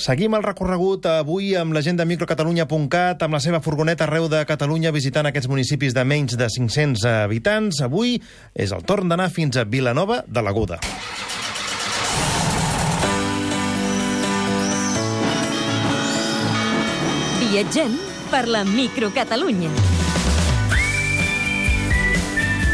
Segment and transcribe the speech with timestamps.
[0.00, 4.40] Seguim el recorregut avui amb la gent de microcatalunya.cat, amb la seva furgoneta arreu de
[4.48, 7.82] Catalunya, visitant aquests municipis de menys de 500 habitants.
[7.84, 8.16] Avui
[8.56, 10.80] és el torn d'anar fins a Vilanova de l'Aguda.
[17.44, 17.98] Viatgem
[18.32, 19.99] per la microcatalunya.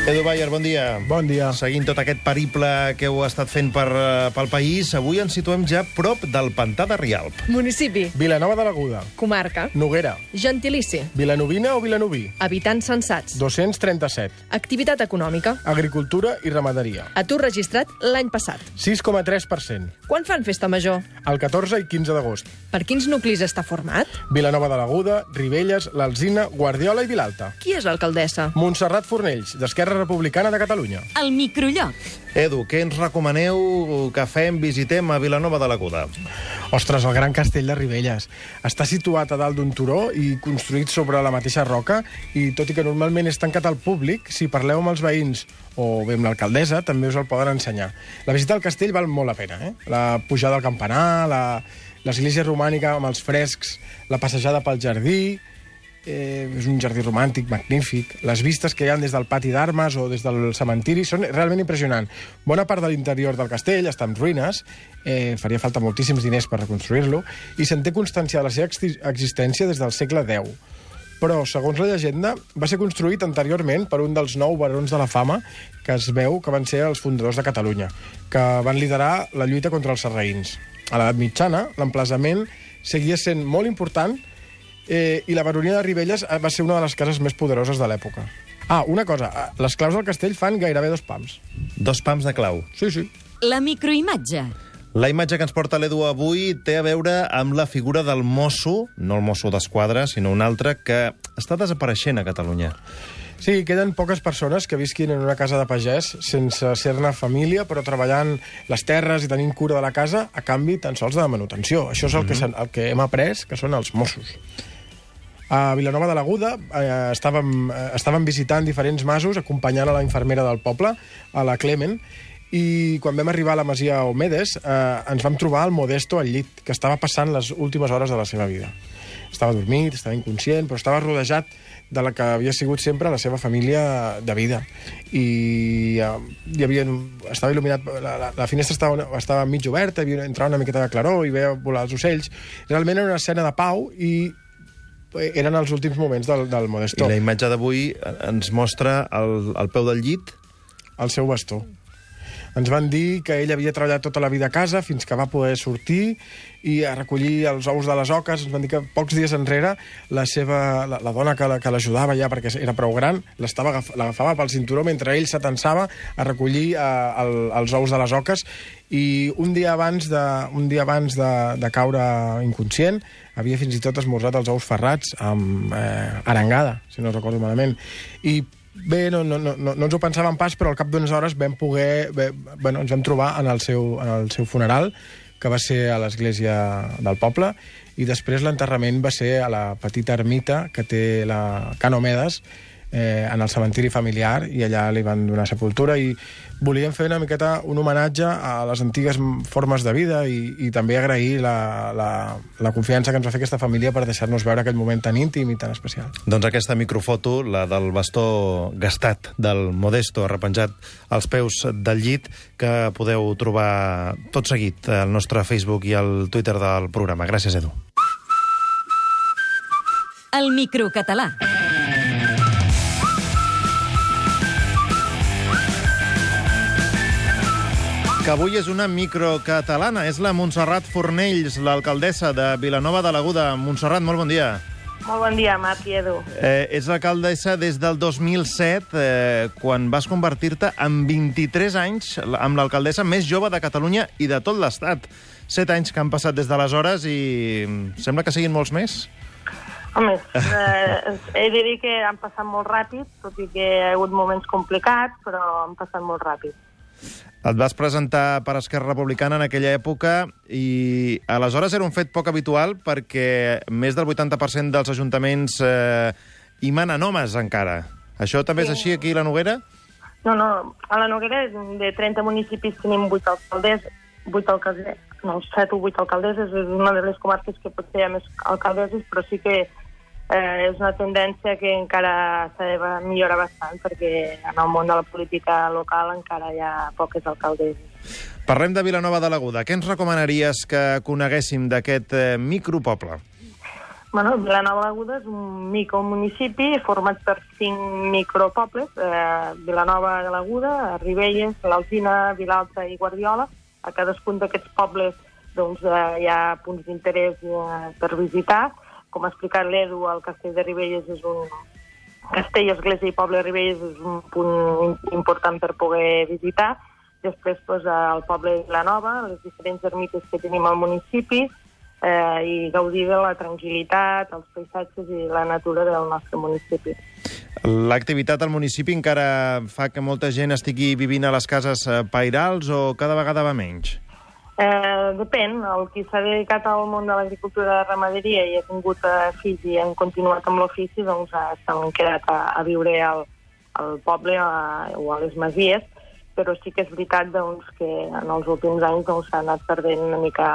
[0.06, 1.00] Edu Bayer, bon dia.
[1.08, 1.48] Bon dia.
[1.50, 5.64] Seguint tot aquest periple que heu estat fent per, eh, pel país, avui ens situem
[5.66, 7.34] ja prop del pantà de Rialp.
[7.48, 9.02] Municipi, Vilanova de l'Aguda.
[9.16, 10.16] comarca, Noguera.
[10.32, 12.30] gentilici, Vilanovina o Vilanoví?
[12.38, 14.30] habitants censats, 237.
[14.50, 17.06] activitat econòmica, Agricultura i ramaderia.
[17.16, 18.60] atur registrat l'any passat.
[18.76, 19.90] 6,3%.
[20.06, 21.02] Quan fan festa major?
[21.26, 22.46] El 14 i 15 d'agost.
[22.70, 24.06] Per quins nuclis està format?
[24.30, 27.54] Vilanova de l'Aguda, Ribelles, l'Alzina, Guardiola i Vilalta.
[27.60, 28.52] Qui és l'alcaldessa?
[28.54, 31.02] Montserrat Fornells, d'Esquerra Republicana de Catalunya.
[31.20, 31.94] El microlloc.
[32.36, 36.04] Edu, què ens recomaneu que fem, visitem a Vilanova de l'Aguda?
[36.76, 38.28] Ostres, el gran castell de Ribelles.
[38.66, 42.02] Està situat a dalt d'un turó i construït sobre la mateixa roca
[42.36, 46.04] i tot i que normalment és tancat al públic, si parleu amb els veïns o
[46.04, 47.92] bé amb l'alcaldessa, també us el poden ensenyar.
[48.28, 49.74] La visita al castell val molt la pena, eh?
[49.92, 51.42] La pujada al campanar, la,
[52.06, 53.76] l'església romànica amb els frescs,
[54.12, 55.38] la passejada pel jardí,
[56.06, 58.16] eh, és un jardí romàntic, magnífic.
[58.24, 61.60] Les vistes que hi ha des del pati d'armes o des del cementiri són realment
[61.60, 62.10] impressionants.
[62.46, 64.62] Bona part de l'interior del castell està en ruïnes,
[65.04, 67.24] eh, faria falta moltíssims diners per reconstruir-lo,
[67.58, 70.48] i se'n té constància de la seva exi- existència des del segle X.
[71.16, 75.06] Però, segons la llegenda, va ser construït anteriorment per un dels nou barons de la
[75.08, 75.40] fama
[75.82, 77.88] que es veu que van ser els fundadors de Catalunya,
[78.28, 80.58] que van liderar la lluita contra els sarraïns.
[80.90, 82.44] A l'edat mitjana, l'emplaçament
[82.82, 84.18] seguia sent molt important
[84.88, 87.78] eh, i la baronia de Ribelles eh, va ser una de les cases més poderoses
[87.78, 88.26] de l'època.
[88.68, 91.40] Ah, una cosa, eh, les claus del castell fan gairebé dos pams.
[91.76, 92.64] Dos pams de clau.
[92.74, 93.10] Sí, sí.
[93.42, 94.46] La microimatge.
[94.96, 98.86] La imatge que ens porta l'Edu avui té a veure amb la figura del mosso,
[98.96, 102.70] no el mosso d'esquadra, sinó un altre, que està desapareixent a Catalunya.
[103.36, 107.82] Sí, queden poques persones que visquin en una casa de pagès sense ser-ne família, però
[107.84, 108.38] treballant
[108.72, 111.90] les terres i tenint cura de la casa a canvi tan sols de manutenció.
[111.92, 114.32] Això és el, que, s'han- el que hem après, que són els Mossos.
[115.48, 120.42] A Vilanova de l'Aguda eh, estàvem, eh, estàvem visitant diferents masos acompanyant a la infermera
[120.46, 120.96] del poble,
[121.32, 122.00] a la Clemen,
[122.54, 126.30] i quan vam arribar a la masia Omedes eh, ens vam trobar el Modesto al
[126.30, 128.72] llit, que estava passant les últimes hores de la seva vida.
[129.30, 131.50] Estava dormit, estava inconscient, però estava rodejat
[131.90, 134.62] de la que havia sigut sempre la seva família de vida.
[135.12, 135.26] I
[136.02, 136.10] eh,
[136.56, 136.86] hi havia,
[137.30, 140.82] estava il·luminat, la, la, la finestra estava, estava mig oberta, hi havia entrava una miqueta
[140.82, 142.30] de claror i veia volar els ocells.
[142.70, 144.32] Realment era una escena de pau i
[145.22, 147.88] eren els últims moments del, del I Modesto, la imatge d'avui
[148.28, 150.34] ens mostra el, el peu del llit,
[151.02, 151.62] el seu bastó.
[152.56, 155.26] Ens van dir que ell havia treballat tota la vida a casa fins que va
[155.28, 156.16] poder sortir
[156.66, 158.46] i a recollir els ous de les oques.
[158.46, 159.74] Ens van dir que pocs dies enrere
[160.08, 164.34] la, seva, la, la dona que la- que l'ajudava ja perquè era prou gran l'agafava
[164.40, 165.84] pel cinturó mentre ell s'atensava
[166.16, 168.44] a recollir eh, el, els ous de les oques
[168.90, 169.04] i
[169.36, 170.24] un dia abans de,
[170.56, 171.30] un dia abans de,
[171.60, 172.02] de caure
[172.46, 173.02] inconscient
[173.36, 177.76] havia fins i tot esmorzat els ous ferrats amb eh, arengada, si no recordo malament.
[178.24, 178.40] I
[178.84, 181.56] Bé, no, no, no, no ens ho pensàvem pas, però al cap d'unes hores vam
[181.58, 182.12] poder...
[182.16, 184.92] Bé, bueno, ens vam trobar en el, seu, en el seu funeral,
[185.40, 186.56] que va ser a l'església
[187.00, 187.52] del poble,
[187.96, 192.42] i després l'enterrament va ser a la petita ermita que té la Canomedes,
[192.92, 196.14] eh, en el cementiri familiar, i allà li van donar sepultura, i
[196.60, 199.18] volíem fer una miqueta un homenatge a les antigues
[199.50, 202.10] formes de vida i, i també agrair la, la,
[202.64, 205.50] la confiança que ens va fer aquesta família per deixar-nos veure aquest moment tan íntim
[205.52, 206.08] i tan especial.
[206.24, 210.72] Doncs aquesta microfoto, la del bastó gastat del Modesto, arrepenjat
[211.10, 216.56] als peus del llit, que podeu trobar tot seguit al nostre Facebook i al Twitter
[216.60, 217.28] del programa.
[217.28, 217.72] Gràcies, Edu.
[220.36, 221.30] El microcatalà.
[228.26, 230.02] Que avui és una microcatalana.
[230.10, 233.44] És la Montserrat Fornells, l'alcaldessa de Vilanova de l'Aguda.
[233.54, 234.48] Montserrat, molt bon dia.
[235.04, 236.16] Molt bon dia, Marc i Edu.
[236.34, 243.06] Eh, ets alcaldessa des del 2007, eh, quan vas convertir-te en 23 anys amb l'alcaldessa
[243.06, 245.06] més jove de Catalunya i de tot l'Estat.
[245.46, 249.04] Set anys que han passat des d'aleshores i mm, sembla que siguin molts més.
[249.94, 253.92] Home, eh, he de dir que han passat molt ràpid, tot i que hi ha
[253.94, 256.65] hagut moments complicats, però han passat molt ràpid.
[257.46, 262.26] Et vas presentar per Esquerra Republicana en aquella època i aleshores era un fet poc
[262.32, 266.10] habitual perquè més del 80% dels ajuntaments eh,
[266.60, 267.84] hi manen homes encara.
[268.18, 269.60] Això també és així aquí a la Noguera?
[270.24, 273.86] No, no, a la Noguera de 30 municipis tenim 8 alcaldes,
[274.32, 278.06] 8 alcaldes, no, 7 o 8 alcaldesses, és una de les comarques que potser hi
[278.08, 279.68] ha més alcaldesses, però sí que
[280.30, 284.98] eh, és una tendència que encara s'ha de millorar bastant, perquè en el món de
[284.98, 288.24] la política local encara hi ha poques alcaldesses.
[288.46, 289.64] Parlem de Vilanova de l'Aguda.
[289.66, 293.18] Què ens recomanaries que coneguéssim d'aquest eh, micropoble?
[294.12, 297.80] Bueno, Vilanova de l'Aguda és un micromunicipi format per cinc
[298.14, 300.72] micropobles, eh, Vilanova de l'Aguda,
[301.02, 303.48] Ribelles, l'Alzina, Vilalta i Guardiola.
[303.82, 305.14] A cadascun d'aquests pobles
[305.58, 308.70] doncs, eh, hi ha punts d'interès eh, per visitar.
[309.16, 311.46] Com ha explicat l'Edu, el castell de Ribelles és un
[312.34, 316.74] castell, església i poble de Ribelles és un punt important per poder visitar.
[317.24, 321.46] Després, doncs, el poble de Vilanova, les diferents ermites que tenim al municipi,
[322.04, 326.92] eh, i gaudir de la tranquil·litat, els paisatges i la natura del nostre municipi.
[327.64, 332.68] L'activitat al municipi encara fa que molta gent estigui vivint a les cases eh, pairals
[332.68, 333.96] o cada vegada va menys?
[334.56, 335.58] Eh, depèn.
[335.68, 339.66] El qui s'ha dedicat al món de l'agricultura la ramaderia i ha tingut eh, fills
[339.68, 343.26] i han continuat amb l'ofici, doncs eh, s'han quedat a, a viure al,
[343.76, 344.48] al poble a,
[344.96, 345.84] o a les masies,
[346.36, 349.68] però sí que és veritat doncs, que en els últims anys doncs, s'ha doncs, anat
[349.68, 350.48] perdent una mica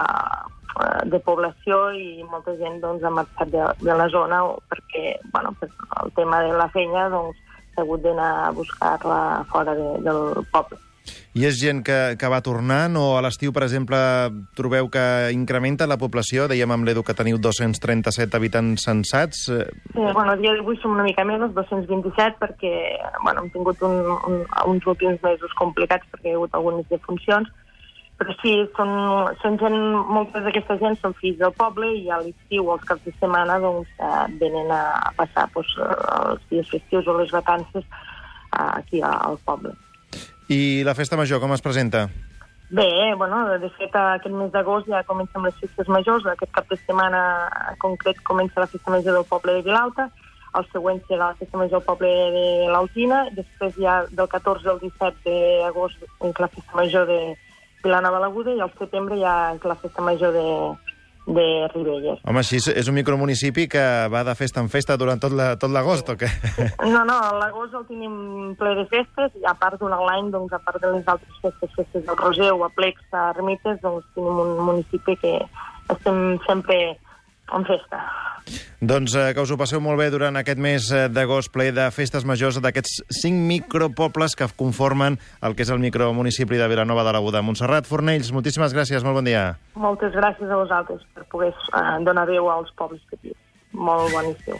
[0.81, 4.41] eh, de població i molta gent doncs, ha marxat de, de la zona
[4.73, 5.69] perquè bueno, per
[6.01, 7.37] el tema de la feina doncs,
[7.77, 9.19] hagut d'anar a buscar-la
[9.53, 10.81] fora de, del poble.
[11.33, 13.97] I és gent que, que va tornant o a l'estiu, per exemple,
[14.57, 16.49] trobeu que incrementa la població?
[16.51, 19.47] Dèiem amb l'Edu que teniu 237 habitants censats.
[19.49, 19.63] Eh,
[19.93, 22.71] Sí, bueno, dia d'avui som una mica menys, 227, perquè
[23.23, 24.37] bueno, hem tingut un, un,
[24.67, 27.49] uns últims mesos complicats perquè hi ha hagut algunes defuncions,
[28.21, 28.91] però sí, són,
[29.41, 29.77] són gent,
[30.13, 33.89] moltes d'aquesta gent són fills del poble i a l'estiu els caps de setmana doncs,
[33.97, 34.83] eh, venen a,
[35.17, 39.73] passar doncs, els dies festius o les vacances eh, aquí al poble.
[40.51, 42.09] I la festa major, com es presenta?
[42.71, 46.27] Bé, bueno, de fet, aquest mes d'agost ja comencen les festes majors.
[46.27, 47.21] Aquest cap de setmana
[47.71, 50.09] en concret comença la festa major del poble de Vilalta,
[50.59, 54.81] el següent serà la festa major del poble de l'Altina, després ja del 14 al
[54.83, 56.03] 17 d'agost
[56.43, 57.19] la festa major de
[57.83, 60.47] Vilanova l'Aguda i al setembre ja la festa major de,
[61.35, 62.19] de Ribelles.
[62.27, 65.71] Home, així és, un micromunicipi que va de festa en festa durant tot la- tot
[65.71, 66.29] l'agost, o què?
[66.91, 70.59] No, no, l'agost el tenim ple de festes i a part durant l'any, doncs, a
[70.59, 74.39] part de les altres festes, festes del Roser o a Plecs, a Ermites, doncs tenim
[74.45, 75.37] un municipi que
[75.91, 76.97] estem sempre
[77.51, 78.01] en festa.
[78.81, 81.85] doncs eh, que us ho passeu molt bé durant aquest mes eh, d'agost ple de
[81.93, 87.13] festes majors d'aquests cinc micropobles que conformen el que és el micromunicipi de Vilanova de
[87.13, 87.43] l'Aguda.
[87.45, 89.55] Montserrat Fornells, moltíssimes gràcies, molt bon dia.
[89.75, 93.37] Moltes gràcies a vosaltres per poder eh, donar veu als pobles petits.
[93.71, 94.57] Molt bon estiu.